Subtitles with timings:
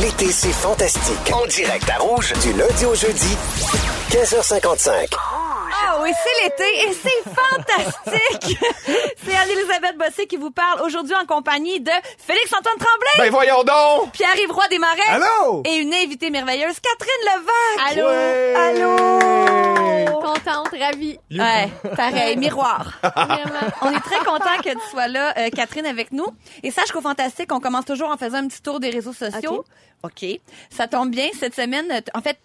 [0.00, 1.32] L'été, c'est fantastique.
[1.32, 3.36] En direct à Rouge, du lundi au jeudi,
[4.10, 4.90] 15h55.
[5.86, 8.58] Ah oui, c'est l'été et c'est fantastique!
[9.24, 11.90] c'est Anne-Elisabeth Bossé qui vous parle aujourd'hui en compagnie de
[12.26, 14.12] Félix-Antoine Tremblay, Ben voyons donc!
[14.12, 15.62] Pierre-Yves Roy Desmarais Allô?
[15.64, 17.92] et une invitée merveilleuse, Catherine Levac.
[17.92, 18.08] Allô?
[18.08, 18.54] Ouais!
[18.56, 19.63] Allô?
[20.12, 21.18] Contente, ravie.
[21.30, 22.98] Ouais, pareil, miroir.
[23.02, 23.72] Vraiment.
[23.82, 26.26] On est très content que tu sois là, euh, Catherine, avec nous.
[26.62, 29.64] Et sache qu'au Fantastique, on commence toujours en faisant un petit tour des réseaux sociaux.
[30.02, 30.24] OK.
[30.70, 31.28] Ça tombe bien.
[31.38, 32.38] Cette semaine, en fait,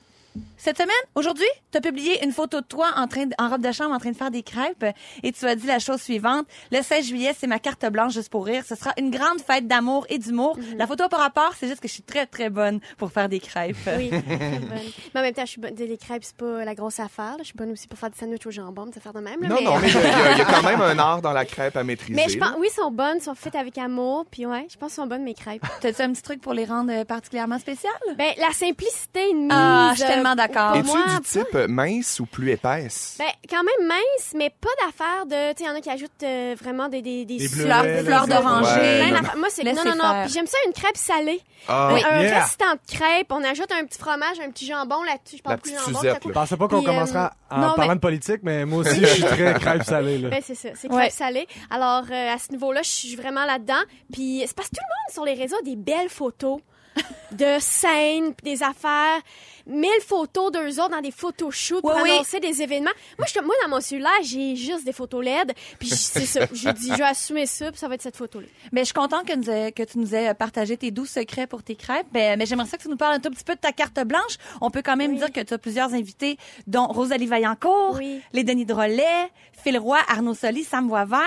[0.61, 3.61] cette semaine, aujourd'hui, tu as publié une photo de toi en train de- en robe
[3.61, 4.85] de chambre en train de faire des crêpes
[5.23, 6.45] et tu as dit la chose suivante.
[6.71, 8.63] Le 16 juillet, c'est ma carte blanche juste pour rire.
[8.67, 10.57] Ce sera une grande fête d'amour et d'humour.
[10.77, 13.29] La photo a pas rapport, c'est juste que je suis très, très bonne pour faire
[13.29, 13.75] des crêpes.
[13.97, 14.69] Oui, très bonne.
[15.15, 15.73] Mais en même temps, je suis bonne.
[15.75, 17.31] Les crêpes, c'est pas la grosse affaire.
[17.31, 17.37] là.
[17.39, 19.41] Je suis bonne aussi pour faire des sandwichs au jambon, des affaires de même.
[19.41, 21.77] là, Non, non, mais il y, y a quand même un art dans la crêpe
[21.77, 22.13] à maîtriser.
[22.15, 24.77] Mais je pense, oui, elles sont bonnes, elles sont faites avec amour, puis ouais, je
[24.77, 25.63] pense qu'elles sont bonnes mes crêpes.
[25.81, 27.93] T'as-tu un petit truc pour les rendre euh, particulièrement spéciales?
[28.17, 29.49] Ben, la simplicité, une mise.
[29.51, 30.48] Ah, je suis euh, tellement d'accord.
[30.53, 33.15] Pour Es-tu du type mince ou plus épaisse?
[33.19, 35.53] Ben, quand même mince, mais pas d'affaires de.
[35.53, 37.81] Tu sais, il y en a qui ajoutent euh, vraiment des, des, des, Des fleurs-
[37.81, 38.79] Fleurs, bleuets, fleurs d'oranger.
[38.79, 39.37] Ouais, d'affaires.
[39.37, 39.63] Moi, c'est.
[39.63, 40.25] Non, non, non.
[40.27, 41.41] j'aime ça, une crêpe salée.
[41.67, 42.39] Ah, Oui, un yeah.
[42.43, 45.37] restant de crêpe, on ajoute un petit fromage, un petit jambon là-dessus.
[45.37, 45.99] Je La parle plus petite jambon.
[45.99, 46.21] Suzette.
[46.25, 48.99] Je pensais pas qu'on euh, commencera en non, parlant mais- de politique, mais moi aussi,
[49.01, 50.17] je suis très crêpe salée.
[50.19, 50.29] Là.
[50.29, 50.97] Ben, c'est ça, c'est Ouais.
[51.01, 51.47] crêpe salée.
[51.69, 53.81] Alors, euh, à ce niveau-là, je suis vraiment là-dedans.
[54.13, 56.59] Puis, c'est parce que tout le monde sur les réseaux a des belles photos
[57.31, 59.19] de scènes, des affaires.
[59.69, 62.09] Mille photos d'eux autres dans des photoshoots pour oui.
[62.11, 62.91] annoncer des événements.
[63.17, 65.53] Moi, je, moi, dans mon cellulaire, j'ai juste des photos LED.
[65.79, 66.41] Puis, c'est ça.
[66.51, 68.47] J'ai dit, je vais assumer ça, puis ça va être cette photo-là.
[68.71, 71.47] Mais je suis contente que, nous aies- que tu nous aies partagé tes douze secrets
[71.47, 72.07] pour tes crêpes.
[72.11, 73.99] Ben, mais j'aimerais ça que tu nous parles un tout petit peu de ta carte
[74.05, 74.37] blanche.
[74.61, 75.17] On peut quand même Oui.
[75.17, 77.99] dire que tu as plusieurs invités, dont Rosalie Vaillancourt,
[78.33, 79.03] les Denis Drolet,
[79.63, 81.19] Phil Roy, Arnaud Soli, Sam Boisvert.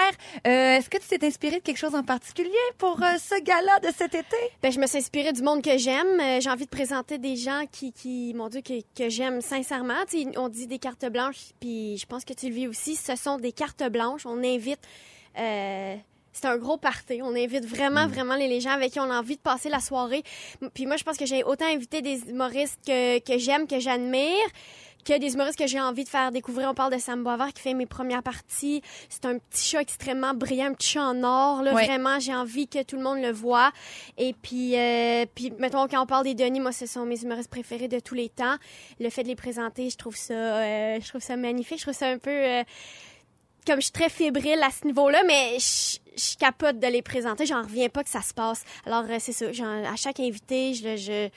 [0.47, 3.79] Euh, Est-ce que tu t'es inspiré de quelque chose en particulier pour euh, ce gala
[3.81, 4.37] de cet été?
[4.63, 6.19] Ben, je me suis inspirée du monde que j'aime.
[6.19, 9.95] Euh, j'ai envie de présenter des gens qui, qui mon Dieu, que, que j'aime sincèrement.
[10.37, 12.97] On dit des cartes blanches, puis je pense que tu le vis aussi.
[12.97, 14.27] Ce sont des cartes blanches.
[14.27, 14.81] On invite.
[15.39, 15.97] euh,
[16.33, 17.21] c'est un gros party.
[17.23, 20.23] On invite vraiment, vraiment les, gens avec qui on a envie de passer la soirée.
[20.75, 24.47] Puis moi, je pense que j'ai autant invité des humoristes que, que j'aime, que j'admire,
[25.05, 26.69] que des humoristes que j'ai envie de faire découvrir.
[26.71, 28.83] On parle de Sam Boisvert qui fait mes premières parties.
[29.09, 31.63] C'est un petit chat extrêmement brillant, un petit chat en or.
[31.63, 31.87] Là, Ouais.
[31.87, 33.73] Vraiment, j'ai envie que tout le monde le voit.
[34.19, 37.51] Et puis, euh, puis mettons, quand on parle des Denis, moi, ce sont mes humoristes
[37.51, 38.57] préférés de tous les temps.
[39.01, 41.79] Le fait de les présenter, je trouve ça, euh, je trouve ça magnifique.
[41.79, 42.31] Je trouve ça un peu...
[42.31, 42.63] euh,
[43.67, 47.47] comme je suis très fébrile à ce niveau-là, mais je, je capote de les présenter.
[47.47, 48.65] J'en reviens pas que ça se passe.
[48.87, 49.47] Alors, euh, c'est ça.
[49.47, 51.29] À chaque invité, je, je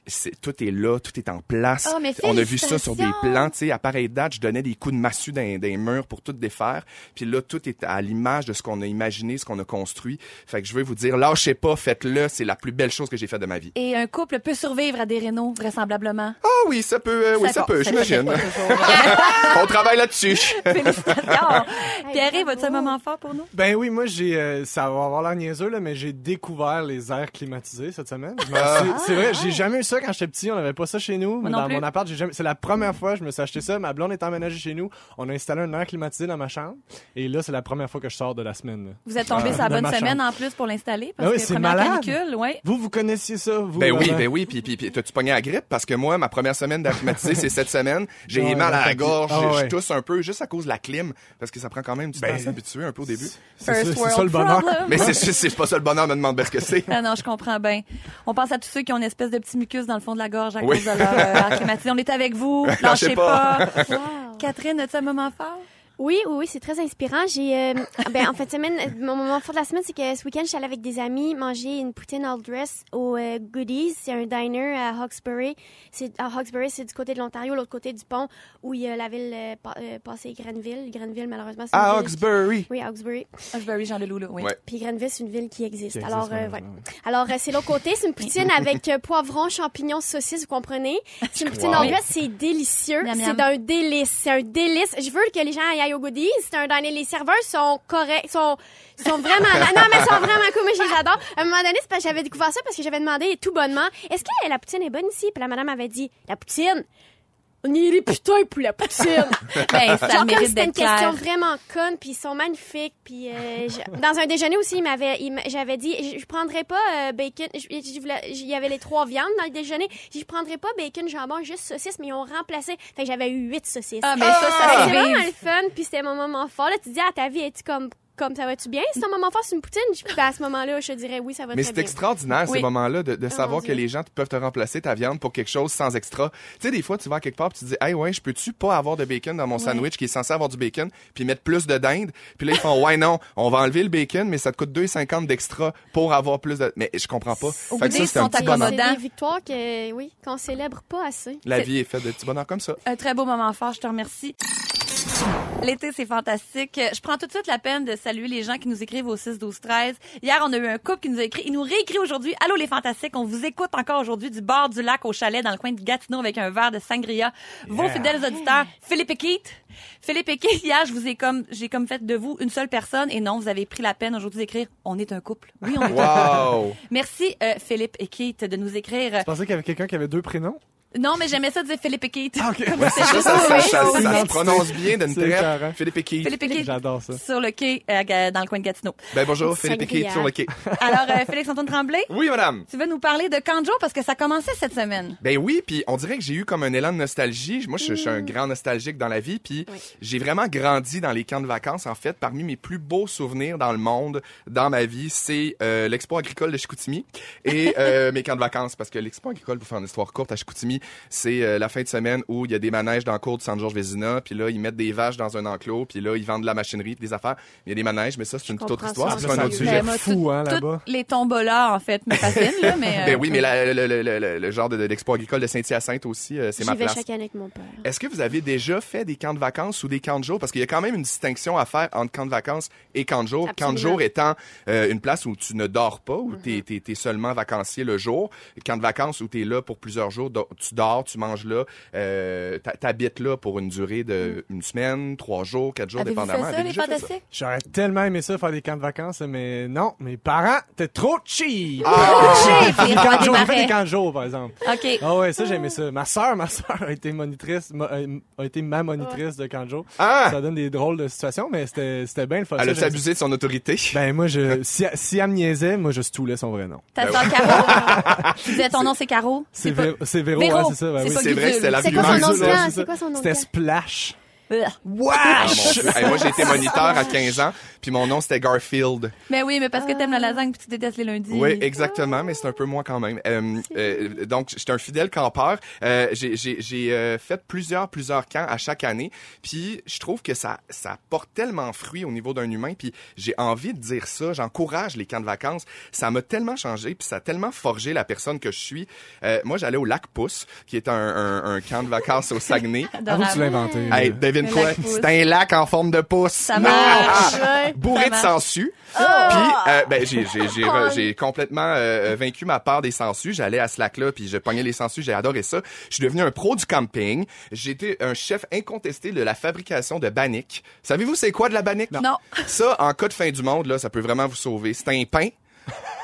[0.06, 1.88] C'est- tout est là, tout est en place.
[1.94, 4.40] Oh, mais On a vu ça sur des plans, tu sais, à pareille date, je
[4.40, 6.85] donnais des coups de massue dans, dans les murs pour tout défaire.
[7.14, 10.18] Puis là, tout est à l'image de ce qu'on a imaginé, ce qu'on a construit.
[10.47, 13.16] Fait que je veux vous dire, lâchez pas, faites-le, c'est la plus belle chose que
[13.16, 13.71] j'ai faite de ma vie.
[13.76, 16.35] Et un couple peut survivre à des rénaux, vraisemblablement.
[16.42, 18.28] Ah oui, ça peut, euh, oui, ça, Ça peut, j'imagine.
[19.62, 20.37] On travaille là-dessus.
[20.64, 21.64] Félicitations.
[22.12, 23.44] Pierre, vas-tu un moment fort pour nous?
[23.52, 27.12] Ben oui, moi, j'ai, euh, ça va avoir l'air niaiseux, là, mais j'ai découvert les
[27.12, 28.37] airs climatisés cette semaine.
[28.54, 28.82] Ah.
[29.06, 30.51] C'est vrai, j'ai jamais eu ça quand j'étais petit.
[30.51, 31.41] On n'avait pas ça chez nous.
[31.41, 31.75] Moi non dans plus.
[31.77, 33.79] mon appart, j'ai jamais, c'est la première fois que je me suis acheté ça.
[33.79, 34.91] Ma blonde est emménagée chez nous.
[35.19, 36.75] On a installé un air climatisé dans ma chambre.
[37.17, 38.87] Et là, c'est la première fois que je sors de la semaine.
[38.87, 38.93] là.
[39.07, 40.31] Vous êtes tombé sur la bonne ma semaine chambre.
[40.31, 42.01] en plus pour l'installer parce Ah oui, que c'est première malade.
[42.05, 42.61] canicule, ouais.
[42.65, 43.79] Vous, vous connaissiez ça, vous?
[43.79, 45.65] Ben oui, ben oui, puis puis puis t'as-tu pogné la grippe?
[45.69, 48.95] Parce que moi ma première semaine d'acclimatisé c'est cette semaine, j'ai Ouais, mal à la
[48.95, 49.69] gorge, ah je ouais.
[49.69, 52.11] tousse un peu juste à cause de la clim parce que ça prend quand même
[52.11, 53.29] du temps Ben, à s'habituer un peu au début.
[53.57, 54.61] C'est ça, First c'est world ça le bonheur.
[54.63, 54.87] problem.
[54.89, 56.85] Mais c'est c'est pas ça le bonheur me demande ce que c'est.
[56.89, 57.83] Ah non, je comprends bien.
[58.27, 60.15] On pense à tous ceux qui ont une espèce de petit mucus dans le fond
[60.15, 60.77] de la gorge à Oui.
[60.83, 61.91] cause de leur euh.
[61.93, 62.65] On est avec vous.
[62.83, 63.67] Lâchez Lâchez pas.
[63.75, 63.83] pas.
[63.95, 63.99] Wow.
[64.39, 65.59] Catherine, as-tu un moment fort?
[66.02, 67.25] Oui, oui, oui, c'est très inspirant.
[67.28, 67.75] J'ai, euh,
[68.11, 70.49] ben, en fait, semaine, mon moment fort de la semaine, c'est que ce week-end, je
[70.49, 73.94] suis allée avec des amis manger une poutine all dress au euh, Goodies.
[74.00, 75.54] C'est un diner à Hawkesbury.
[75.92, 78.26] C'est à Hawkesbury, c'est du côté de l'Ontario, l'autre côté du pont,
[78.64, 80.90] où il y a la ville euh, pa- passée Grenville.
[80.90, 82.66] Grenville, malheureusement, c'est ville- Hawkesbury.
[82.68, 83.26] Oui, à Hawkesbury.
[83.54, 84.42] Ashbury, Jean Leloup, là, oui.
[84.42, 84.56] Ouais.
[84.66, 85.92] Puis Grenville, c'est une ville qui existe.
[85.92, 86.62] Qui existe, Alors, euh, ouais.
[87.04, 87.92] Alors, euh, c'est l'autre côté.
[87.94, 90.99] C'est une poutine avec euh, poivrons, champignons, saucisses, vous comprenez?
[91.32, 91.75] C'est une poutine Wow.
[91.76, 93.02] en dress, c'est délicieux.
[93.04, 93.26] Miam, miam.
[93.28, 94.11] C'est d'un délice.
[94.11, 94.94] C'est un délice.
[94.99, 96.31] Je veux que les gens aillent au goodies.
[96.41, 96.91] C'est un diner.
[96.91, 98.57] Les serveurs sont corrects, sont,
[98.97, 100.63] sont vraiment, non, mais sont vraiment cool.
[100.63, 101.19] Moi, je les adore.
[101.37, 103.53] À un moment donné, c'est parce que j'avais découvert ça parce que j'avais demandé tout
[103.53, 105.31] bonnement, est-ce que la poutine est bonne ici?
[105.35, 106.85] Puis la madame avait dit, la poutine,
[107.64, 109.07] on irait putain pour la poutine.
[109.73, 110.88] Ben, ça Genre comme c'était une clair.
[110.90, 114.83] question vraiment conne, puis ils sont magnifiques, puis euh, je- dans un déjeuner aussi, il
[114.83, 118.69] m'avait, j'avais dit, je, je prendrais pas euh, bacon, je- je voulais- il y avait
[118.69, 121.99] les trois viandes dans le déjeuner, J'ai dit, je prendrais pas bacon, jambon, juste saucisses,
[121.99, 124.00] mais ils ont remplacé, fait que j'avais eu huit saucisses.
[124.02, 126.49] Ah, mais ça, Fait que ça c'est fait vraiment le fun, puis c'était mon moment
[126.49, 126.69] fort.
[126.69, 128.83] Là, tu dis, ah, ta vie, es-tu comme, comme ça va-tu bien?
[128.95, 131.21] Si ton moment fort, c'est une poutine, je- ben, à ce moment-là, je te dirais
[131.21, 131.83] oui, ça va Mais très c'est bien.
[131.83, 132.59] extraordinaire Oui.
[132.59, 135.50] ces moments-là de, de savoir que les gens peuvent te remplacer ta viande pour quelque
[135.50, 136.31] chose sans extra.
[136.31, 138.12] Tu sais des fois tu vas à quelque part puis tu te dis "Hey ouais,
[138.12, 140.90] je peux-tu pas avoir de bacon dans mon sandwich qui est censé avoir du bacon
[141.14, 143.88] puis mettre plus de dinde?" Puis là ils font "Ouais non, on va enlever le
[143.88, 147.49] bacon mais ça te coûte 2,50 d'extra pour avoir plus de mais je comprends pas."
[147.71, 148.69] Au Fait que ça c'est un sont petit bonheur.
[148.71, 151.38] C'est des victoires que, oui, qu'on célèbre pas assez.
[151.45, 152.76] La C'est- vie est faite de petits bonheurs comme ça.
[152.87, 154.35] Un très beau moment fort, je te remercie.
[155.66, 156.81] L'été, c'est fantastique.
[156.92, 159.16] Je prends tout de suite la peine de saluer les gens qui nous écrivent au
[159.16, 159.97] 6 12 13.
[160.21, 161.42] Hier, on a eu un couple qui nous a écrit.
[161.47, 162.35] Il nous réécrit aujourd'hui.
[162.45, 165.52] Allô les fantastiques, on vous écoute encore aujourd'hui du bord du lac au chalet dans
[165.52, 167.33] le coin de Gatineau avec un verre de sangria.
[167.69, 169.54] Vos fidèles auditeurs, Philippe et Keith.
[170.00, 172.69] Philippe et Keith, hier, je vous ai comme, j'ai comme fait de vous une seule
[172.69, 174.66] personne et non, vous avez pris la peine aujourd'hui d'écrire.
[174.85, 175.52] On est un couple.
[175.62, 176.66] Oui, on est un couple.
[176.66, 176.76] Wow.
[176.90, 179.21] Merci, euh, Philippe et Keith, de nous écrire.
[179.21, 180.59] Je pensais qu'il y avait quelqu'un qui avait deux prénoms.
[180.99, 182.39] Non, mais j'aimais ça dire Philippe et Keith.
[182.41, 182.59] Ah, ok.
[182.59, 185.75] Ouais, c'est ça, ça, ça, ça, se prononce bien d'une traite.
[185.77, 186.25] Philippe et Keith.
[186.25, 186.65] Philippe et Keith.
[186.67, 187.17] J'adore ça.
[187.19, 188.95] Sur le quai, euh, dans le coin de Gatineau.
[189.15, 189.89] Ben bonjour, Philippe.
[189.89, 190.47] Keith sur le quai.
[190.81, 192.65] Alors, euh, Félix-Antoine Tremblay, Oui madame.
[192.71, 195.17] tu veux nous parler de Kanjo parce que ça commençait cette semaine.
[195.23, 197.65] Ben oui, puis on dirait que j'ai eu comme un élan de nostalgie.
[197.69, 199.79] Moi, je, je suis un grand nostalgique dans la vie, puis Oui.
[200.01, 201.87] j'ai vraiment grandi dans les camps de vacances.
[201.87, 205.89] En fait, parmi mes plus beaux souvenirs dans le monde, dans ma vie, c'est euh,
[205.89, 207.05] l'expo agricole de Chicoutimi
[207.45, 208.77] et euh, mes camps de vacances.
[208.77, 211.83] Parce que l'expo agricole, pour faire une histoire courte, à Chicoutimi, c'est euh, la fin
[211.83, 214.21] de semaine où il y a des manèges dans le cours de San Georges Vézina,
[214.21, 216.55] puis là, ils mettent des vaches dans un enclos, puis là, ils vendent de la
[216.55, 217.37] machinerie, puis des affaires.
[217.67, 219.19] Il y a des manèges, mais ça, c'est une toute autre histoire.
[219.19, 219.83] C'est un autre sujet.
[219.99, 220.81] fou, hein, là-bas.
[220.87, 222.99] les tombolas, en fait, me fascinent, là, mais...
[223.01, 225.41] euh, Ben oui, mais la- le, le- le- le- le genre de, de l'expo agricole
[225.41, 226.97] de Saint-Hyacinthe aussi, euh, c'est ma J'y vais place.
[226.97, 227.62] chaque année avec mon père.
[227.85, 230.39] Est-ce que vous avez déjà fait des camps de vacances ou des camps de jour?
[230.39, 233.05] Parce qu'il y a quand même une distinction à faire entre camp de vacances et
[233.05, 233.49] camp de jour.
[233.57, 234.35] Camp de jour étant
[234.69, 236.62] euh, une place où tu ne dors pas, où Mm-hmm.
[236.83, 238.31] tu es, seulement vacancier le jour.
[238.65, 240.31] Camp de vacances où tu es là pour plusieurs jours.
[240.59, 241.64] Tu dors, tu manges là,
[241.95, 246.50] euh, t'habites là pour une durée de une semaine, trois jours, quatre jours, fait dépendamment.
[246.50, 246.83] ça, les fait ça?
[246.83, 247.23] fantastiques?
[247.31, 251.19] J'aurais tellement aimé ça, faire des camps de vacances, mais non, mes parents, t'es trop
[251.25, 251.83] cheap!
[251.87, 252.35] Ah!
[252.79, 254.55] Les Des camps de jour, j'ai fait des camps de jour, par exemple.
[254.67, 254.87] OK.
[255.02, 255.91] Ah ouais, ça, j'aimais ça.
[255.93, 259.64] Ma sœur, ma sœur a été monitrice, mo- euh, a été ma monitrice de camp
[259.64, 259.85] de jour.
[259.99, 260.29] Ah!
[260.31, 262.57] Ça donne des drôles de situations, mais c'était, c'était bien le fun.
[262.59, 263.76] Elle a abusé de son autorité?
[263.95, 266.81] Ben, moi, je, si, si elle me niaisait, moi, je stoulais son vrai nom.
[266.95, 268.33] Ta sœur Caro.
[268.45, 269.45] tu disais ton nom, c'est Caro?
[269.52, 270.41] C'est, Véro.
[270.69, 270.92] Ouais, c'est ça.
[270.92, 271.14] ben C'est oui.
[271.14, 273.35] pas C'est vrai que c'était la C'est plus quoi son nom Ouais, C'était?
[273.35, 274.14] Splash.
[274.52, 274.64] Ugh.
[275.11, 275.47] Ah.
[275.97, 279.11] Hey, moi, j'ai été moniteur à 15 ans, puis mon nom, c'était Garfield.
[279.30, 281.30] Mais oui, mais parce que t'aimes la lasagne puis tu détestes les lundis.
[281.32, 283.21] Oui, exactement, mais c'est un peu moi quand même.
[283.26, 285.59] Euh, euh, donc, j'étais un fidèle campeur.
[285.82, 289.11] Euh, j'ai euh, fait plusieurs, plusieurs camps à chaque année.
[289.42, 292.75] Puis, je trouve que ça, ça porte tellement fruit au niveau d'un humain.
[292.75, 294.32] Puis, j'ai envie de dire ça.
[294.32, 295.64] J'encourage les camps de vacances.
[295.92, 298.88] Ça m'a tellement changé, puis ça a tellement forgé la personne que je suis.
[299.23, 302.40] Euh, moi, j'allais au lac Pousse, qui est un, un, un camp de vacances au
[302.40, 302.87] Saguenay.
[303.02, 303.78] Que tu l'as inventé.
[303.92, 304.16] Hey, là.
[304.43, 304.71] Devine quoi?
[304.85, 306.33] C'est un lac en forme de pouce.
[306.33, 307.35] Ça marche.
[307.35, 307.73] Ouais.
[307.75, 308.73] bourré Ça de sangsues.
[308.95, 309.05] Puis,
[309.69, 310.05] euh, ben,
[310.95, 313.33] j'ai, complètement euh, vaincu ma part des sangsues.
[313.33, 315.03] J'allais à ce lac-là, puis je pognais les sangsues.
[315.03, 315.63] J'ai adoré ça.
[315.89, 317.27] Je suis devenu un pro du camping.
[317.73, 320.63] Été un chef incontesté de la fabrication de banniques.
[320.83, 321.91] Savez-vous c'est quoi de la bannique?
[321.91, 322.17] Non.
[322.47, 324.75] Ça, en cas de fin du monde, là, ça peut vraiment vous sauver.
[324.75, 325.29] C'est un pain,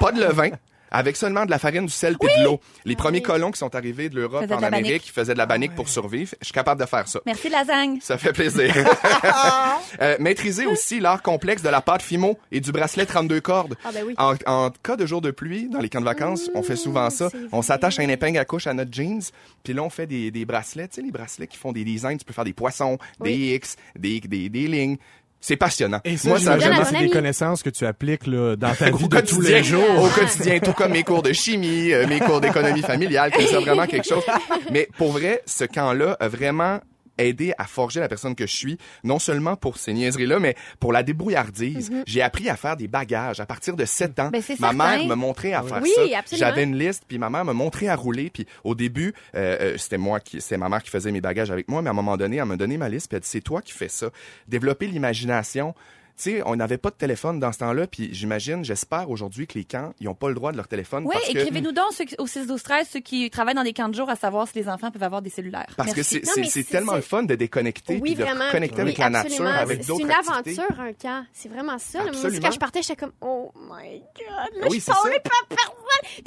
[0.00, 0.50] pas de levain.
[0.90, 2.60] Avec seulement de la farine, du sel et de l'eau.
[2.84, 5.74] Les premiers colons qui sont arrivés de l'Europe en Amérique, ils faisaient de la bannique
[5.74, 6.34] pour survivre.
[6.40, 7.20] Je suis capable de faire ça.
[7.26, 7.98] Merci, lasagne.
[8.00, 8.74] Ça fait plaisir.
[10.00, 13.76] Euh, maîtriser aussi l'art complexe de la pâte Fimo et du bracelet 32 cordes.
[13.84, 14.14] Ah, ben oui.
[14.18, 17.10] En, en cas de jour de pluie, dans les camps de vacances, on fait souvent
[17.10, 17.30] ça.
[17.52, 19.22] On s'attache à une épingle à couche à notre jeans,
[19.64, 22.16] puis là on fait des, des bracelets, tu sais les bracelets qui font des designs,
[22.16, 24.96] tu peux faire des poissons, des X, des, des, des lignes.
[25.40, 26.00] C'est passionnant.
[26.04, 29.20] Et ça, Moi, ça c'est des connaissances que tu appliques là, dans ta vie de
[29.20, 29.84] tous les jours.
[30.02, 33.60] au quotidien, tout comme mes cours de chimie, euh, mes cours d'économie familiale, que ça
[33.60, 34.24] vraiment quelque chose.
[34.72, 36.80] Mais pour vrai, ce camp-là a vraiment
[37.18, 40.92] aidé à forger la personne que je suis, non seulement pour ces niaiseries-là, mais pour
[40.92, 41.90] la débrouillardise.
[42.06, 44.30] J'ai appris à faire des bagages à partir de 7 ans.
[44.30, 44.72] Ben, ma certain.
[44.72, 46.36] mère me montrait à faire Oui, ça.
[46.36, 48.30] J'avais une liste, puis ma mère me montrait à rouler.
[48.30, 51.50] Puis au début, euh, euh, c'était moi qui, c'est ma mère qui faisait mes bagages
[51.50, 53.28] avec moi, mais à un moment donné, elle m'a donné ma liste, puis elle dit
[53.28, 54.10] c'est toi qui fais ça.
[54.46, 55.74] Développer l'imagination.
[56.18, 59.56] Tu sais, on n'avait pas de téléphone dans ce temps-là, puis j'imagine, j'espère aujourd'hui que
[59.56, 62.06] les camps, ils ont pas le droit de leur téléphone Oui, que écrivez-nous donc ceux
[62.06, 64.48] qui- au 6 12 13 ceux qui travaillent dans des camps de jour à savoir
[64.48, 65.72] si les enfants peuvent avoir des cellulaires.
[65.76, 66.20] parce que Merci.
[66.22, 68.50] c'est c'est- c'est c'est- tellement c'est- le fun de déconnecter puis de vraiment.
[68.50, 70.60] connecter Oui, avec la nature, avec C'est d'autres une activités.
[70.60, 71.24] aventure, un camp.
[71.32, 72.02] C'est vraiment ça.
[72.02, 72.10] Moi
[72.42, 74.92] quand je partais, j'étais comme, oh my God, là, Oui, je c'est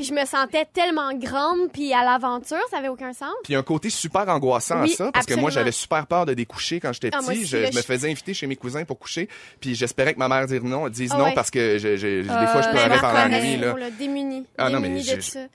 [0.01, 3.29] Puis je me sentais tellement grande, puis à l'aventure, ça avait aucun sens.
[3.43, 5.71] Puis il y a un côté super angoissant Oui, à ça, parce que moi, j'avais
[5.71, 7.43] super peur de découcher quand j'étais Ah, petit.
[7.43, 10.47] aussi, je, me faisais inviter chez mes cousins pour coucher, puis j'espérais que ma mère
[10.47, 11.33] dise non, dise Ah non ouais.
[11.35, 11.87] parce que je,
[12.23, 13.57] des Euh, fois, je ben, pleurais pendant la nuit.
[13.57, 13.75] Là.
[13.77, 14.43] Là, démunie.
[14.57, 14.89] Ah non, mais,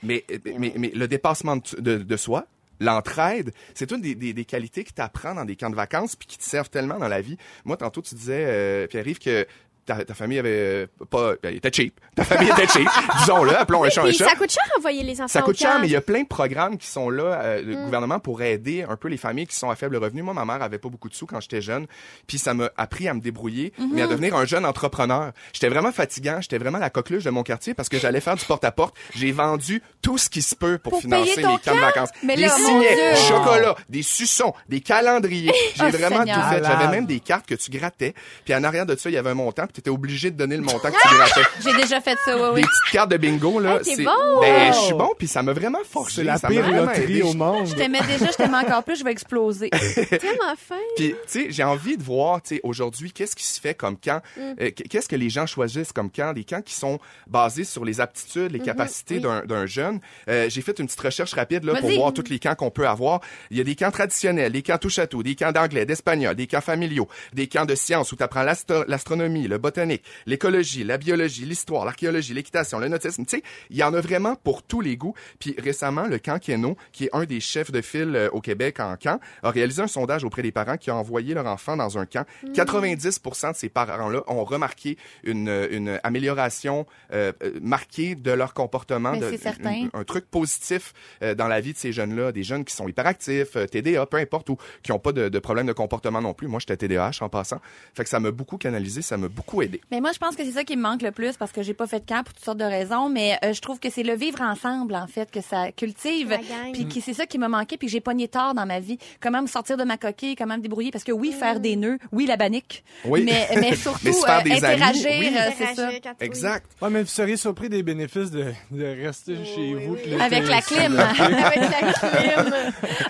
[0.05, 0.25] mais,
[0.59, 2.47] mais, mais le dépassement de, de, de soi,
[2.79, 6.15] l'entraide, c'est une des, des, des qualités que tu apprends dans des camps de vacances
[6.15, 7.37] puis qui te servent tellement dans la vie.
[7.65, 9.47] Moi, tantôt, tu disais, euh, Pierre-Yves, que
[9.87, 11.33] ta, ta famille avait euh, pas...
[11.43, 11.99] ben, elle était cheap.
[12.15, 12.89] Ta famille était cheap.
[13.21, 14.29] Disons-le, appelons un chat un chat.
[14.29, 16.23] ça coûte cher envoyer les enfants Ça au coûte cher, mais il y a plein
[16.23, 17.69] de programmes qui sont là, euh, Mm.
[17.71, 20.23] le gouvernement, pour aider un peu les familles qui sont à faible revenu.
[20.23, 21.87] Moi, ma mère avait pas beaucoup de sous quand j'étais jeune,
[22.27, 23.89] puis ça m'a appris à me débrouiller, Mm-hmm.
[23.93, 25.33] mais à devenir un jeune entrepreneur.
[25.53, 28.45] J'étais vraiment fatigant, j'étais vraiment la coqueluche de mon quartier parce que j'allais faire du
[28.45, 28.95] porte-à-porte.
[29.15, 32.11] J'ai vendu tout ce qui se peut pour, Pour financer mes camps de vacances.
[32.23, 35.53] Mais des là, mon signets, du chocolat, des suçons, des calendriers.
[35.77, 36.37] J'ai Oh, vraiment Seigneur.
[36.43, 36.65] tout fait.
[36.65, 39.31] J'avais même des cartes que tu grattais, puis en arrière de ça, il y avait
[39.31, 41.43] un montant, puis tu étais obligé de donner le montant que tu grattais.
[41.63, 43.77] J'ai déjà fait ça, oui, Des petites cartes de bingo, là.
[43.77, 44.41] Hey, t'es c'est- bon!
[44.41, 45.79] Ben, je suis bon, puis ça m'a vraiment.
[46.09, 47.67] C'est la ça pire loterie au monde.
[47.67, 49.69] Je t'aimais déjà, je t'aimais encore plus, je vais exploser.
[49.71, 50.77] tellement fin.
[50.97, 53.99] Puis, tu sais, j'ai envie de voir, tu sais, aujourd'hui, qu'est-ce qui se fait comme
[53.99, 54.23] camp?
[54.37, 54.41] Mm.
[54.61, 56.33] Euh, qu'est-ce que les gens choisissent comme camp?
[56.33, 59.17] Des camps qui sont basés sur les aptitudes, les capacités Mm-hmm.
[59.17, 59.21] oui.
[59.21, 60.01] d'un d'un jeune.
[60.29, 62.87] Euh, j'ai fait une petite recherche rapide, là, pour voir tous les camps qu'on peut
[62.89, 63.21] avoir.
[63.51, 66.35] Il y a des camps traditionnels, des camps touche à tout, des camps d'anglais, d'espagnol,
[66.35, 70.97] des camps familiaux, des camps de sciences où tu apprends l'astronomie, le botanique, l'écologie, la
[70.97, 73.25] biologie, l'histoire, l'archéologie, l'équitation, le nautisme.
[73.25, 75.15] Tu sais, il y en a vraiment pour tous les goûts.
[75.41, 78.79] Puis récemment, le camp Keno, qui est un des chefs de file euh, au Québec
[78.81, 81.99] en camp, a réalisé un sondage auprès des parents qui ont envoyé leur enfant dans
[81.99, 82.25] un camp.
[82.55, 89.13] 90% de ces parents-là ont remarqué une, une amélioration euh, euh, marquée de leur comportement,
[89.13, 89.89] Mais de, c'est certain.
[89.93, 92.89] un, un truc positif euh, dans la vie de ces jeunes-là, des jeunes qui sont
[92.89, 96.35] hyperactifs, euh, TDA, peu importe, ou qui n'ont pas de, de problème de comportement non
[96.35, 96.49] plus.
[96.49, 97.61] Moi, j'étais TDAH en passant.
[97.95, 99.81] Fait que ça m'a beaucoup canalisé, ça m'a beaucoup aidé.
[99.91, 101.75] Mais moi, je pense que c'est ça qui me manque le plus parce que j'ai
[101.75, 104.03] pas fait de camp pour toutes sortes de raisons, mais euh, je trouve que c'est
[104.03, 106.37] le vivre ensemble, en fait, que ça cultive.
[106.73, 108.99] Puis que c'est ça qui m'a manqué, puis que j'ai pogné tard dans ma vie.
[109.21, 110.91] Comment me sortir de ma coquille, comment me débrouiller?
[110.91, 112.85] Parce que oui, faire des nœuds, oui, la banique.
[113.05, 113.23] Oui.
[113.25, 115.31] Mais, mais surtout, Mais se faire euh, des interagir, oui.
[115.37, 115.91] euh, c'est ça.
[116.21, 116.67] Exact.
[116.81, 119.97] Ouais, mais vous seriez surpris des bénéfices de, de rester chez oui, vous.
[120.21, 120.99] Avec la clim.
[120.99, 122.55] Avec la clim.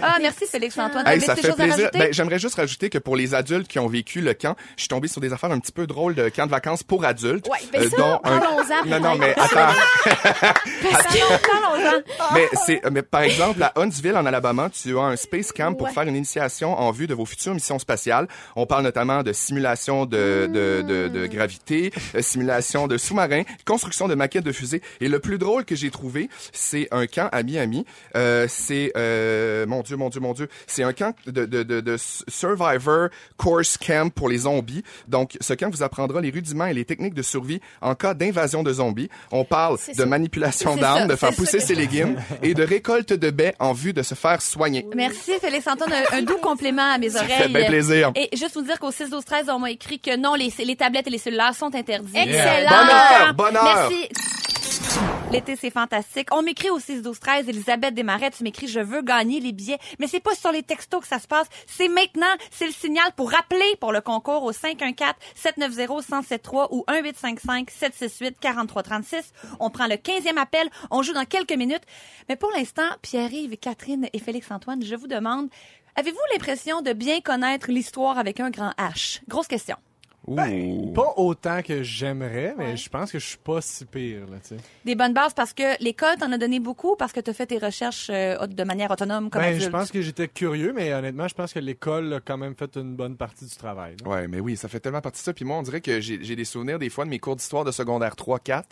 [0.02, 1.06] ah, merci Félix-Antoine.
[1.06, 1.90] Hey, ça fait plaisir.
[1.92, 4.88] Ben, J'aimerais juste rajouter que pour les adultes qui ont vécu le camp, je suis
[4.88, 7.48] tombé sur des affaires un petit peu drôles de camp de vacances pour adultes.
[7.48, 8.40] Ouais, ben euh, ça, dont un-
[8.86, 9.72] Non, non, mais attends.
[12.34, 15.86] Mais c'est, mais par exemple, à Huntsville, en Alabama, tu as un space camp pour
[15.86, 15.92] Ouais.
[15.92, 18.26] faire une initiation en vue de vos futures missions spatiales.
[18.56, 24.08] On parle notamment de simulation de, de, de, de gravité, euh, simulation de sous-marins, construction
[24.08, 24.82] de maquettes de fusées.
[25.00, 27.86] Et le plus drôle que j'ai trouvé, c'est un camp à Miami.
[28.16, 31.80] Euh, c'est, euh, mon Dieu, mon Dieu, mon Dieu, c'est un camp de, de, de,
[31.80, 31.96] de
[32.28, 34.82] Survivor Course Camp pour les zombies.
[35.08, 38.62] Donc, ce camp vous apprendra les rudiments et les techniques de survie en cas d'invasion
[38.62, 39.08] de zombies.
[39.30, 40.06] On parle de ça.
[40.06, 43.72] manipulation d'armes, ça, de faire pousser ça ses légumes et de récolte de baies en
[43.72, 44.86] vue de se faire soigner.
[44.94, 45.92] Merci Félix-Antoine.
[45.92, 47.36] Un, un doux compliment à mes Ça oreilles.
[47.36, 48.12] fait bien plaisir.
[48.14, 50.76] Et juste vous dire qu'au 6 12 13 on m'a écrit que non, les, les
[50.76, 52.16] tablettes et les cellulaires sont interdits.
[52.16, 52.70] Excellent.
[52.70, 53.64] Bonheur, bonheur.
[53.90, 54.08] Merci.
[55.32, 56.28] L'été, c'est fantastique.
[56.30, 59.78] On m'écrit au 6 12 13 Elisabeth Desmarais, tu m'écris je veux gagner les billets,
[59.98, 63.10] mais c'est pas sur les textos que ça se passe, c'est maintenant, c'est le signal
[63.16, 69.32] pour rappeler pour le concours au 514 790 1073 ou 1855 768 4336.
[69.58, 71.84] On prend le 15e appel, on joue dans quelques minutes.
[72.28, 75.48] Mais pour l'instant, Pierre-Yves, Catherine et Félix Antoine, je vous demande
[75.96, 79.22] Avez-vous l'impression de bien connaître l'histoire avec un grand H?
[79.28, 79.76] Grosse question.
[80.26, 80.92] Ouh.
[80.92, 84.48] Pas autant que j'aimerais, mais je pense que je suis pas si pire, là, tu
[84.48, 84.56] sais.
[84.84, 87.58] Des bonnes bases parce que l'école t'en a donné beaucoup parce que t'as fait tes
[87.58, 89.64] recherches euh, de manière autonome comme Ben, adulte.
[89.64, 92.76] je pense que j'étais curieux, mais honnêtement, je pense que l'école a quand même fait
[92.76, 93.94] une bonne partie du travail.
[94.04, 94.10] là.
[94.10, 95.32] Ouais, mais oui, ça fait tellement partie de ça.
[95.32, 97.64] Puis moi, on dirait que j'ai j'ai des souvenirs des fois de mes cours d'histoire
[97.64, 98.64] de secondaire 3-4.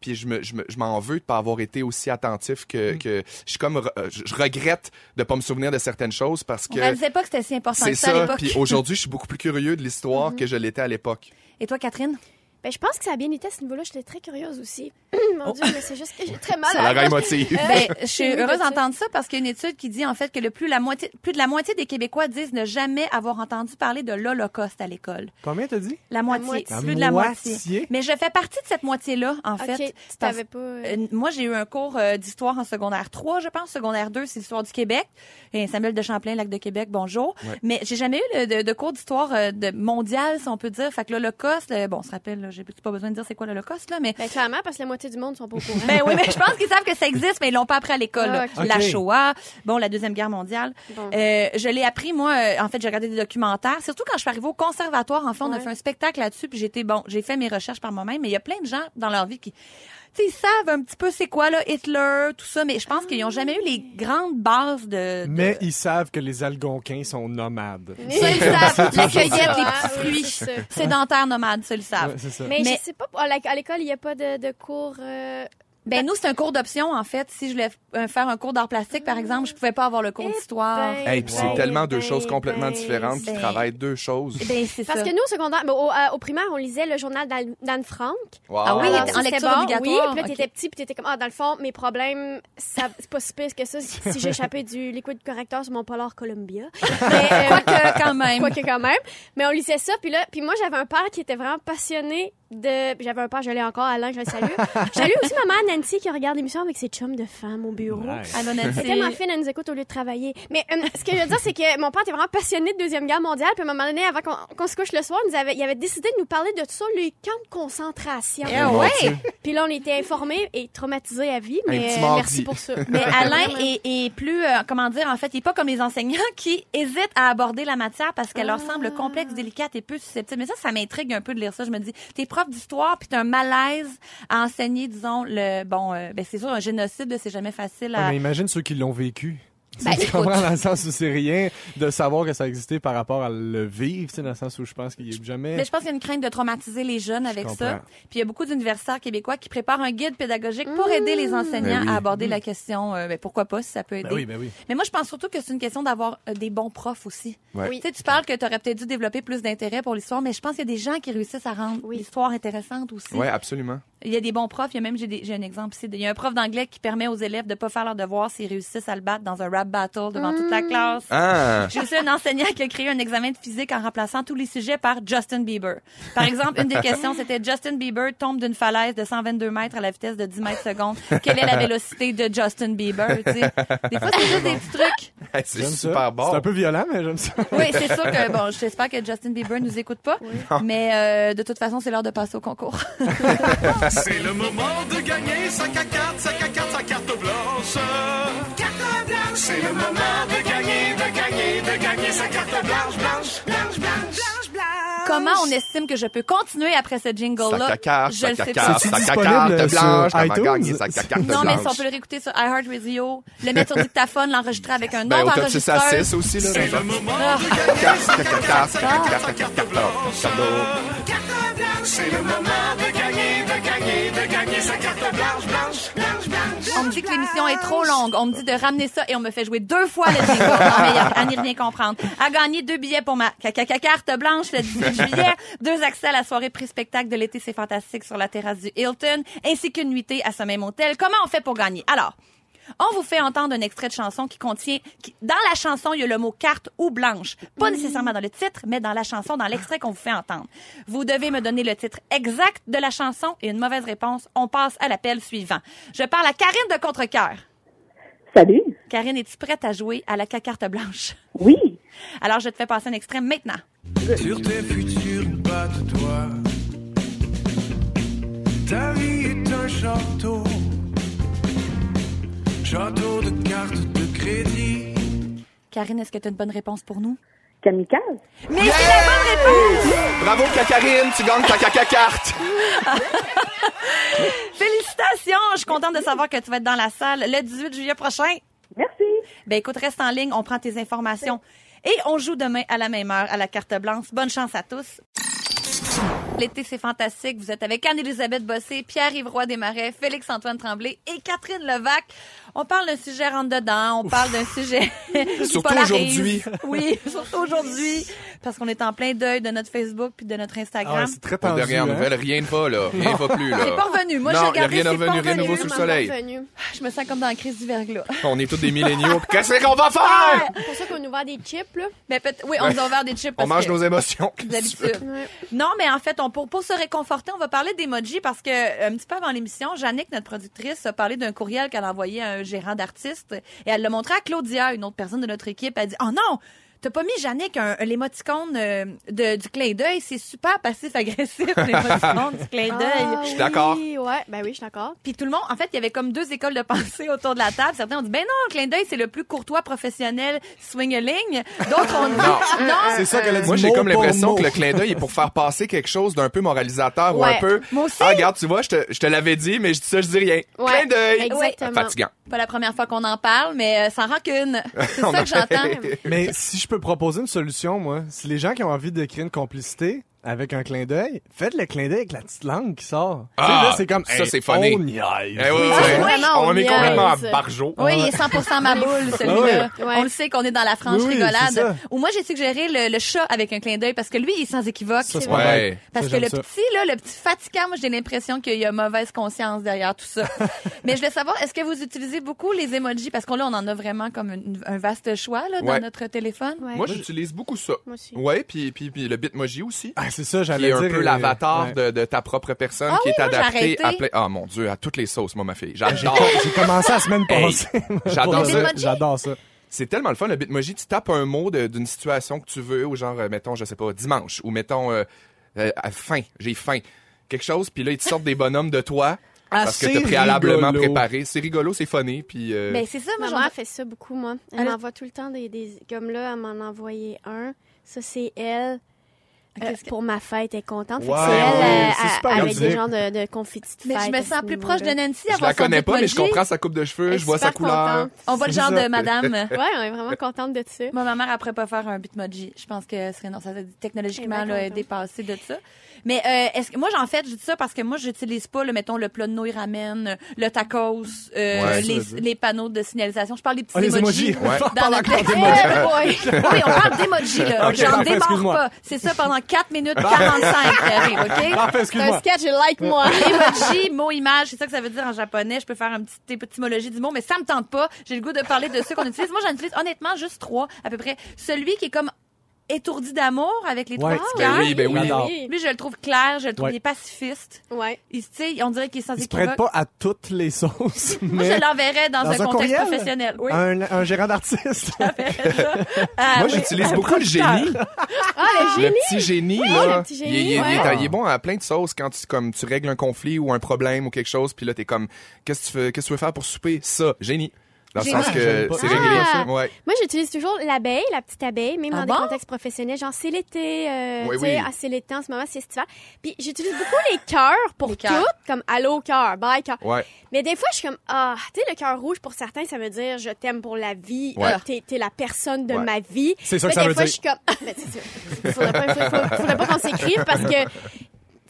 [0.00, 2.66] Puis je me, je me- je m'en veux de pas avoir été aussi attentif Mm.
[2.68, 5.78] que, que je suis comme, re- euh, je je regrette de pas me souvenir de
[5.78, 8.20] certaines choses parce On que réalisait pas que c'était si important c'est que ça, à
[8.22, 8.38] l'époque.
[8.38, 11.30] Puis aujourd'hui, je suis beaucoup plus curieux de l'histoire que je l'étais à l'époque.
[11.60, 12.16] Et toi, Catherine?
[12.62, 13.82] Ben, je pense que ça a bien été à ce niveau-là.
[13.84, 14.92] J'étais très curieuse aussi.
[15.38, 17.48] Mon Dieu, mais c'est juste que j'ai très mal Ça à la émotive.
[17.50, 20.14] Ben, je suis heureuse d'entendre ça parce qu'il y a une étude qui dit en
[20.14, 23.08] fait que le plus, la moitié, plus de la moitié des Québécois disent ne jamais
[23.12, 25.30] avoir entendu parler de l'Holocauste à l'école.
[25.42, 25.96] Combien t'as dit?
[26.10, 26.64] La moitié, moitié.
[26.66, 27.52] plus La de la moitié?
[27.52, 27.86] moitié?
[27.90, 29.76] Mais je fais partie de cette moitié-là, en Ok, fait.
[29.76, 30.58] tu parce- pas...
[30.58, 33.70] euh, moi, j'ai eu un cours euh, d'histoire en secondaire 3, je pense.
[33.70, 35.06] Secondaire 2, c'est l'histoire du Québec.
[35.54, 37.34] Et Samuel de Champlain, Lac de Québec, bonjour.
[37.62, 40.70] Mais j'ai jamais eu le- de, de cours d'histoire euh, de mondial, si on peut
[40.70, 40.92] dire.
[40.92, 43.46] Fait que l'Holocauste, bon, on se rappelle, là, j'ai pas besoin de dire c'est quoi
[43.46, 44.14] l'Holocauste, là, mais...
[44.16, 45.78] Ben, clairement, parce que la moitié du monde sont pas au courant.
[45.86, 47.92] Ben oui, mais je pense qu'ils savent que ça existe, mais ils l'ont pas appris
[47.92, 48.30] à l'école.
[48.30, 48.46] là.
[48.56, 48.64] Ah.
[48.64, 48.80] La.
[48.80, 49.34] Shoah,
[49.64, 50.72] bon, la Deuxième Guerre mondiale.
[50.90, 51.10] Bon.
[51.12, 53.80] Euh, je l'ai appris, moi, euh, en fait, j'ai regardé des documentaires.
[53.82, 56.48] Surtout quand je suis arrivée au conservatoire, en fait, on a fait un spectacle là-dessus,
[56.48, 58.66] puis j'étais, bon, j'ai fait mes recherches par moi-même, mais il y a plein de
[58.66, 59.52] gens dans leur vie qui...
[60.18, 63.24] Ils savent un petit peu c'est quoi, là, Hitler, tout ça, mais je pense qu'ils
[63.24, 65.24] ont jamais eu les grandes bases de...
[65.24, 67.94] de- Mais ils savent que les Algonquins sont nomades.
[68.10, 68.96] Ça, ils savent.
[68.96, 70.64] La cueillette, les petits fruits.
[70.68, 72.10] Sédentaires nomades, ça, ils le savent.
[72.12, 72.44] Ouais, c'est ça.
[72.44, 74.96] Mais, Mais- je sais pas, à l'école, il n'y a pas de, de cours...
[75.00, 75.44] euh,
[75.86, 77.30] Ben, nous, c'est un cours d'option, en fait.
[77.30, 80.02] Si je voulais euh, faire un cours d'art plastique, par exemple, je pouvais pas avoir
[80.02, 80.92] le cours Eh d'histoire.
[80.92, 83.38] ben, Hey, puis c'est ben, tellement deux ben, choses complètement ben, différentes qui ben.
[83.38, 84.36] travaillent deux choses.
[84.46, 85.04] Ben, c'est Parce ça.
[85.04, 87.26] que nous, au secondaire, ben, au, euh, au primaire, on lisait le journal
[87.62, 88.14] d'Anne Frank.
[88.50, 88.58] Wow.
[88.58, 91.06] Ah oui, Alors, en lecture bon, obligatoire, Oui, puis là, t'étais petit, puis t'étais comme,
[91.08, 94.62] ah, dans le fond, mes problèmes, ça, c'est pas si pire que ça si, échappé
[94.62, 96.64] du liquide correcteur sur mon Polar Columbia.
[97.10, 98.38] Mais, euh, Quoique, quand même.
[98.40, 98.98] Quoique quand même.
[99.34, 102.34] Mais on lisait ça, puis là, puis moi, j'avais un père qui était vraiment passionné
[102.50, 102.94] de...
[102.94, 104.44] puis J'avais un père, je l'ai encore, Alain, je le salue.
[104.92, 107.72] je salue aussi ma mère, Nancy, qui regarde l'émission avec ses chums de femmes au
[107.72, 108.00] bureau.
[108.00, 108.34] Nice.
[108.34, 108.68] Ah, Nancy.
[108.74, 110.34] C'est tellement fine, elle nous écoute au lieu de travailler.
[110.50, 112.78] Mais euh, ce que je veux dire, c'est que mon père était vraiment passionné de
[112.78, 113.50] Deuxième Guerre mondiale.
[113.54, 114.20] Puis à un moment donné, avant
[114.56, 116.62] qu'on se couche le soir, il, nous avait, il avait décidé de nous parler de
[116.62, 118.46] tout ça, les camps de concentration.
[118.54, 119.16] Ah ouais.
[119.42, 121.60] Puis là, on était informés et traumatisés à vie.
[121.68, 122.74] Mais euh, merci pour ça.
[122.88, 125.80] Mais Alain est, est plus, euh, comment dire, en fait, il est pas comme les
[125.80, 129.98] enseignants qui hésitent à aborder la matière parce qu'elle leur semble complexe, délicate et peu
[129.98, 130.40] susceptible.
[130.40, 131.64] Mais ça, ça m'intrigue un peu de lire ça.
[131.64, 133.98] Je me dis, t'es prof d'histoire puis t'as un malaise
[134.28, 137.96] à enseigner, disons, le, bon, euh, ben c'est sûr, un génocide, c'est jamais facile Ouais,
[137.98, 138.10] à...
[138.10, 139.38] mais imagine ceux qui l'ont vécu.
[139.84, 140.10] Ben, tu écoute.
[140.10, 143.30] comprends dans le sens où c'est rien de savoir que ça existait par rapport à
[143.30, 145.56] le vivre, tu sais, dans le sens où je pense qu'il y a jamais.
[145.56, 147.82] Mais je pense qu'il y a une crainte de traumatiser les jeunes avec Je ça.
[148.10, 151.32] Puis il y a beaucoup d'universitaires québécois qui préparent un guide pédagogique pour aider les
[151.32, 151.88] enseignants Ben oui.
[151.88, 152.94] à aborder la question.
[152.94, 154.08] euh, ben, pourquoi pas si ça peut aider.
[154.08, 154.50] Ben oui, ben oui.
[154.68, 157.38] Mais moi, je pense surtout que c'est une question d'avoir euh, des bons profs aussi.
[157.54, 157.68] Ouais.
[157.70, 157.80] Oui.
[157.80, 160.32] Tu sais, tu parles que tu aurais peut-être dû développer plus d'intérêt pour l'histoire, mais
[160.32, 161.98] je pense qu'il y a des gens qui réussissent à rendre Oui.
[161.98, 163.14] l'histoire intéressante aussi.
[163.14, 163.78] Ouais, absolument.
[164.04, 164.70] Il y a des bons profs.
[164.72, 165.86] Il y a même, j'ai un exemple ici.
[165.92, 168.30] Il y a un prof d'anglais qui permet aux élèves de pas faire leur devoir
[168.30, 171.04] s'ils réussissent à le battre dans un rap battle devant toute la classe.
[171.10, 171.66] Ah!
[171.68, 174.46] J'ai aussi un enseignant qui a créé un examen de physique en remplaçant tous les
[174.46, 175.76] sujets par Justin Bieber.
[176.14, 179.80] Par exemple, une des questions, c'était Justin Bieber tombe d'une falaise de 122 mètres à
[179.80, 180.96] la vitesse de 10 mètres secondes.
[181.22, 183.08] Quelle est la vélocité de Justin Bieber?
[183.24, 185.12] Des fois, c'est juste des petits trucs.
[185.32, 186.10] Hey, c'est super ça.
[186.10, 186.28] bon.
[186.30, 187.32] C'est un peu violent, mais j'aime ça.
[187.52, 190.18] Oui, c'est sûr que, bon, j'espère que Justin Bieber nous écoute pas.
[190.64, 192.76] Mais euh, de toute façon, c'est l'heure de passer au concours.
[193.90, 195.86] C'est le moment de gagner sa carte,
[196.18, 197.76] sa carte, sa carte blanche.
[199.50, 203.69] C'est le moment de gagner, de gagner, de gagner sa carte blanche, blanche, blanche.
[205.10, 207.76] Comment on estime que je peux continuer après ce jingle-là?
[208.10, 208.78] Je sa le sais pas.
[208.78, 210.12] Sa carte blanche.
[210.12, 211.60] Comment gagner sa carte Non, mais blanche?
[211.60, 215.22] si on peut le réécouter sur iHeartRadio, le mettre sur dictaphone, l'enregistrer avec un Ben,
[215.24, 216.04] autre au top 6 à enregistreur.
[216.04, 216.50] 6 aussi, là.
[216.52, 217.38] C'est le moment Ah.
[217.38, 218.70] blanche.
[219.70, 220.26] blanche.
[221.82, 226.74] C'est le moment de gagner, de gagner, de gagner sa carte blanche, blanche, blanche, blanche.
[226.78, 228.14] On me dit que l'émission est trop longue.
[228.14, 230.44] On me dit de ramener ça et on me fait jouer deux fois le jingle.
[230.44, 231.96] Non, mais y a- à n'y rien comprendre.
[232.24, 236.12] À gagner deux billets pour ma caca carte blanche le 18 juillet, deux accès à
[236.12, 240.22] la soirée pré-spectacle de l'été, c'est fantastique sur la terrasse du Hilton, ainsi qu'une nuitée
[240.24, 240.96] à ce même hôtel.
[240.96, 241.84] Comment on fait pour gagner?
[241.92, 242.16] Alors,
[242.78, 246.00] on vous fait entendre un extrait de chanson qui contient, qui- dans la chanson, il
[246.00, 247.34] y a le mot carte ou blanche.
[247.58, 250.46] Pas nécessairement dans le titre, mais dans la chanson, dans l'extrait qu'on vous fait entendre.
[250.86, 254.28] Vous devez me donner le titre exact de la chanson et une mauvaise réponse.
[254.36, 255.58] On passe à l'appel suivant.
[255.92, 257.32] Je parle à Karine de Contrecoeur.
[258.36, 258.62] Salut.
[258.88, 261.16] Karine, es-tu prête à jouer à la carte blanche?
[261.34, 261.56] Oui.
[262.20, 263.58] Alors, je te fais passer un extrait maintenant.
[264.16, 266.26] Sur tes futurs pas de toi.
[268.68, 270.42] Ta vie est un château.
[272.64, 274.94] Château de cartes de crédit.
[275.70, 277.16] Karine, est-ce que tu as une bonne réponse pour nous?
[277.62, 278.00] Kamikaze.
[278.48, 279.94] Mais c'est la bonne réponse!
[280.24, 282.34] Bravo, Kakarine, tu gagnes ta caca carte.
[284.54, 285.36] Félicitations!
[285.52, 287.94] Je suis contente de savoir que tu vas être dans la salle le 18 juillet
[287.94, 288.34] prochain.
[288.76, 289.04] Merci.
[289.46, 291.40] Ben écoute, reste en ligne, on prend tes informations.
[291.84, 294.06] Et on joue demain à la même heure à la carte blanche.
[294.12, 295.00] Bonne chance à tous.
[296.38, 297.38] L'été, c'est fantastique.
[297.38, 302.04] Vous êtes avec Anne-Élisabeth Bossé, Pierre-Yves Roy Desmarais, Félix-Antoine Tremblay et Catherine Levac.
[302.54, 304.90] On parle d'un sujet rentre-dedans, on parle d'un sujet
[305.44, 306.42] Surtout aujourd'hui.
[306.64, 308.06] Oui, surtout aujourd'hui.
[308.42, 310.98] Parce qu'on est en plein deuil de notre Facebook puis de notre Ah Instagram.
[311.00, 311.60] ouais, c'est très Pas tendu.
[311.62, 311.86] de rien hein.
[311.86, 312.88] nouvelle, rien ne va, là.
[312.92, 313.58] Rien ne va plus, là.
[313.64, 314.18] c'est pas revenu.
[314.18, 316.10] Moi, Non, j'ai regardé, rien revenu, rien nouveau sous le soleil.
[316.10, 316.40] Revenu.
[316.74, 318.04] Je me sens comme dans la crise du verglas.
[318.24, 319.20] On est tous des milléniaux.
[319.30, 320.50] Qu'est-ce qu'on va faire?
[320.56, 321.84] C'est pour ça qu'on a ouvert des chips, là.
[322.08, 323.32] Mais peut oui, on nous a ouvert des chips.
[323.36, 324.32] On parce mange que- nos émotions.
[324.44, 324.98] d'habitude.
[325.02, 325.28] Ouais.
[325.52, 328.86] Non, mais en fait, on, pour, pour se réconforter, on va parler d'emoji parce que
[328.86, 332.22] un petit peu avant l'émission, Jannick, notre productrice, a parlé d'un courriel qu'elle a envoyé
[332.22, 335.48] à un gérant d'artiste et elle l'a montré à Claudia, une autre personne de notre
[335.48, 335.76] équipe.
[335.76, 336.38] Elle dit Oh non!
[336.82, 340.00] T'as pas mis, Jannick, un, un- l'émoticône euh, de, du clin d'œil?
[340.00, 342.90] C'est super passif-agressif, l'émoticône du clin d'œil.
[342.98, 343.76] Ah, Je suis oui, d'accord.
[343.76, 344.94] Ouais, ben oui, je suis d'accord.
[345.02, 347.34] Puis tout le monde, en fait, il y avait comme deux écoles de pensée autour
[347.34, 347.72] de la table.
[347.76, 351.42] Certains ont dit, ben non, le clin d'œil, c'est le plus courtois professionnel swing-a-ling.
[351.68, 352.66] D'autres ont dit, Non.
[352.66, 353.46] non, C'est ça qu'elle a dit.
[353.46, 356.30] Moi, j'ai comme l'impression que le clin d'œil est pour faire passer quelque chose d'un
[356.30, 357.60] peu moralisateur ou un peu.
[357.72, 357.96] Moi aussi.
[358.00, 360.08] Ah, regarde, tu vois, je te, je te l'avais dit, mais je dis ça, je
[360.08, 360.40] dis rien.
[360.58, 360.72] Ouais.
[360.72, 361.20] Clin d'œil.
[361.26, 361.72] Exactement.
[361.74, 362.08] Fatigant.
[362.30, 364.62] pas la première fois qu'on en parle, mais euh, sans rancune.
[364.94, 365.68] C'est ça que j'entends.
[366.04, 369.04] Mais si je peux proposer une solution, moi, si les gens qui ont envie de
[369.04, 372.74] créer une complicité avec un clin d'œil, faites le clin d'œil avec la petite langue
[372.74, 373.26] qui sort.
[373.36, 374.74] Ah, là, c'est comme ça, hey, c'est funny.
[374.74, 375.02] On niaise.
[375.32, 376.00] Eh oui, Ah, oui.
[376.00, 377.74] vraiment, on on est complètement à barjo.
[377.78, 379.70] Oui, il est 100% ma boule, celui-là.
[379.78, 379.94] Ouais.
[379.98, 381.76] On le sait qu'on est dans la franche rigolade.
[381.90, 384.42] Ou moi, j'ai suggéré le, le chat avec un clin d'œil parce que lui, il
[384.42, 385.04] est sans équivoque.
[385.04, 385.78] Ça, c'est vrai.
[385.92, 386.38] Parce Ça, que le ça.
[386.38, 390.04] petit, là, le petit fatigant, moi, j'ai l'impression qu'il y a mauvaise conscience derrière tout
[390.06, 390.24] ça.
[390.84, 393.10] Mais je voulais savoir, est-ce que vous utilisez beaucoup les emojis?
[393.10, 395.80] Parce qu'on là, on en a vraiment comme une- un vaste choix, là, dans Ouais.
[395.80, 396.54] notre téléphone.
[396.62, 396.74] Ouais.
[396.76, 397.74] Moi, j'utilise beaucoup ça.
[397.86, 398.14] Moi aussi.
[398.16, 399.92] Ouais, puis, puis, puis le Bitmoji aussi.
[400.10, 400.90] Ah, c'est ça, Qui j'allais est un dire.
[400.90, 401.72] peu euh, l'avatar ouais.
[401.72, 404.08] de, de ta propre personne Ah qui oui, est adapté à plein...
[404.12, 405.72] Ah, mon Dieu, à toutes les sauces, moi, ma fille.
[405.74, 406.18] J'ai J'adore.
[406.44, 407.68] j'ai commencé la semaine Hey, passée.
[408.06, 408.52] j'adore ça.
[408.58, 408.82] Bitmoji?
[408.82, 409.34] J'adore ça.
[409.68, 410.74] C'est tellement le fun, le Bitmoji.
[410.74, 413.64] Tu tapes un mot de- d'une situation que tu veux, ou genre, euh, mettons, je
[413.64, 415.04] sais pas, dimanche, ou mettons, euh,
[415.58, 416.78] euh, faim, j'ai faim.
[417.28, 419.16] Quelque chose, puis là, ils te sortent des bonhommes de toi.
[419.52, 420.92] Ah, parce que t'as préalablement rigolo.
[420.92, 421.24] préparé.
[421.24, 422.52] C'est rigolo, c'est funny, puis...
[422.54, 424.36] euh, Ben, c'est ça, moi, Maman fait ça beaucoup, moi.
[424.52, 425.72] Elle Elle- m'envoie tout le temps des, des...
[425.88, 427.52] Comme là, elle m'en a envoyé un.
[427.84, 428.78] Ça, c'est elle.
[429.62, 431.02] Euh, pour ma fête, elle est contente.
[431.04, 434.02] Wow, que c'est elle, euh, à- avec des genres de, de de Mais fête.
[434.14, 434.90] je me sens plus proche de.
[434.90, 435.26] Nancy.
[435.36, 438.04] Je la connais pas, mais je comprends sa coupe de cheveux, je vois sa couleur.
[438.06, 438.10] contente.
[438.28, 438.82] On voit le genre ça.
[438.84, 439.20] de madame.
[439.50, 440.84] Ouais, on est vraiment contente de ça.
[440.92, 442.52] Moi, ma mère, elle pourrait pas faire un Bitmoji.
[442.56, 445.56] Je pense que serait non, ça serait technologiquement est bien là, dépassé de ça.
[446.04, 448.64] Mais euh, est-ce que moi j'en fait, je dis ça parce que moi j'utilise pas
[448.64, 451.02] le mettons le plat de nouilles ramen, le tacos,
[451.36, 451.82] euh, Ouais,
[452.20, 453.36] les, panneaux de signalisation.
[453.36, 454.34] Je parle des petits les emojis.
[454.40, 454.56] Ouais.
[454.60, 456.18] On dans parle le encore d'emojis.
[456.32, 457.72] Eh oui, on parle d'emojis là.
[457.74, 458.54] J'en démarre excuse-moi.
[458.54, 458.70] pas.
[458.82, 461.54] C'est ça pendant 4 minutes 45 qui arrive, OK?
[461.54, 463.06] Parfait, C'est un sketch like moi.
[463.06, 465.60] Emoji, mot, image, c'est ça que ça veut dire en japonais.
[465.60, 467.88] Je peux faire un petit étymologie du mot, mais ça me tente pas.
[468.06, 469.30] J'ai le goût de parler de ceux qu'on utilise.
[469.30, 471.16] Moi, j'en utilise honnêtement juste trois, à peu près.
[471.36, 472.10] Celui qui est comme
[472.74, 474.16] étourdi d'amour avec les trois Ouais.
[474.16, 474.58] petits Ben cœurs.
[474.60, 474.88] oui, ben
[475.26, 475.46] oui.
[475.48, 476.72] Lui, je le trouve clair, je le trouve Ouais.
[476.72, 477.62] il est pacifiste.
[477.70, 477.98] Ouais.
[478.10, 480.50] Il, tu sais, on dirait qu'il est sans Il se prête pas à toutes les
[480.50, 482.80] sauces, Moi, je l'enverrais dans, dans un un contexte courriel?
[482.86, 483.36] professionnel.
[483.38, 483.52] Oui.
[483.52, 484.90] un, un gérant d'artiste.
[486.16, 486.52] Ah, Moi, oui.
[486.54, 487.44] j'utilise beaucoup le génie.
[488.36, 488.94] Ah, le Le génie!
[489.10, 489.96] petit génie, Oui, là.
[489.98, 490.66] le petit génie, il, est- il est- ouais.
[490.84, 492.96] il est- il est bon à plein de sauces quand tu, comme, tu règles un
[492.96, 495.08] conflit ou un problème ou quelque chose, puis là, t'es comme,
[495.44, 496.80] qu'est-ce que tu veux faire pour souper?
[496.82, 497.52] Ça, génie.
[497.94, 499.42] Dans le sens que c'est Ah.
[499.42, 499.52] réglé.
[499.52, 499.70] Ouais.
[499.86, 502.14] Moi, j'utilise toujours l'abeille, la petite abeille, même Ah dans bon?
[502.14, 502.96] des contextes professionnels.
[502.98, 504.62] Genre, c'est l'été, euh, Oui, tu sais, oui.
[504.64, 505.86] ah, c'est l'été en ce moment, c'est estival.
[506.22, 508.24] Puis, j'utilise beaucoup les cœurs pour Les tout, cœurs.
[508.46, 509.76] comme allô cœur, bye cœur.
[509.82, 510.04] Ouais.
[510.30, 512.78] Mais des fois, je suis comme, ah, tu sais, le cœur rouge, pour certains, ça
[512.78, 514.52] veut dire je t'aime pour la vie, Ouais.
[514.52, 515.84] euh, t'es, t'es la personne de Ouais.
[515.84, 516.36] ma vie.
[516.44, 517.12] C'est ça que ça des veut fois, dire.
[517.14, 518.52] je suis comme, ah, mais c'est ça.
[518.52, 520.70] Faudrait pas, faudrait, faudrait pas qu'on s'écrive parce que,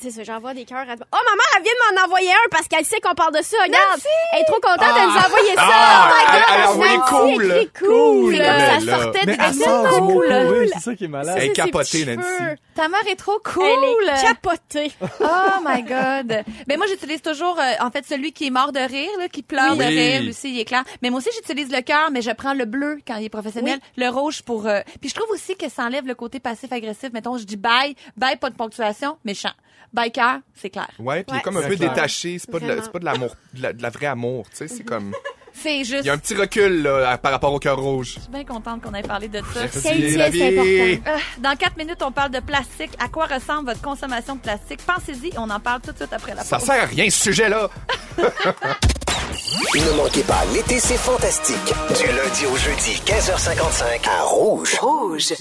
[0.01, 0.95] c'est ça, j'envoie des cœurs à...
[0.95, 3.43] Oh, ma mère, elle vient de m'en envoyer un parce qu'elle sait qu'on parle de
[3.43, 3.57] ça.
[3.63, 4.01] Regarde,
[4.33, 5.63] elle est trop contente de nous envoyer ça.
[5.63, 7.69] Ah, oh my elle- God, elle a envoyé cool.
[7.79, 7.89] cool.
[7.89, 8.35] Cool.
[8.35, 10.27] C'est comme ça sortait Mais de elle sort du mot cool.
[10.29, 11.37] courrier, c'est ça qui est malade.
[11.39, 12.29] Elle est capotée, Nancy.
[12.75, 13.65] Ta mère est trop cool.
[14.03, 14.93] Elle est capotée.
[15.21, 16.45] Oh my god.
[16.69, 19.43] Mais moi j'utilise toujours euh, en fait celui qui est mort de rire là, qui
[19.43, 20.85] pleure de rire, lui aussi il est clair.
[21.03, 23.79] Mais moi aussi j'utilise le cœur mais je prends le bleu quand il est professionnel,
[23.97, 27.11] le rouge pour euh, puis je trouve aussi que ça enlève le côté passif agressif.
[27.13, 29.53] Mettons je dis bye, bye pas de ponctuation, méchant.
[30.13, 30.89] Cœur, c'est clair.
[30.99, 31.91] Ouais, puis il est Ouais, comme un c'est peu clair.
[31.95, 32.39] détaché.
[32.39, 34.69] C'est pas de pas de l'amour, de la, de la vraie amour, tu sais.
[34.69, 35.13] C'est comme,
[35.53, 38.15] C'est juste il y a un petit recul, là, à- par rapport au cœur rouge.
[38.15, 39.67] je suis bien contente qu'on ait parlé de ça.
[39.69, 41.11] C'est important.
[41.11, 42.93] Euh, dans quatre minutes, on parle de plastique.
[43.01, 44.81] À quoi ressemble votre consommation de plastique?
[44.87, 46.67] Pensez-y, on en parle tout de suite après la Ça pause.
[46.67, 47.69] sert à rien, ce sujet-là.
[49.75, 51.57] Ne manquez pas, l'été, c'est fantastique.
[51.67, 54.75] Du lundi au jeudi, 15h55, à Rouge.
[54.81, 55.33] Rouge.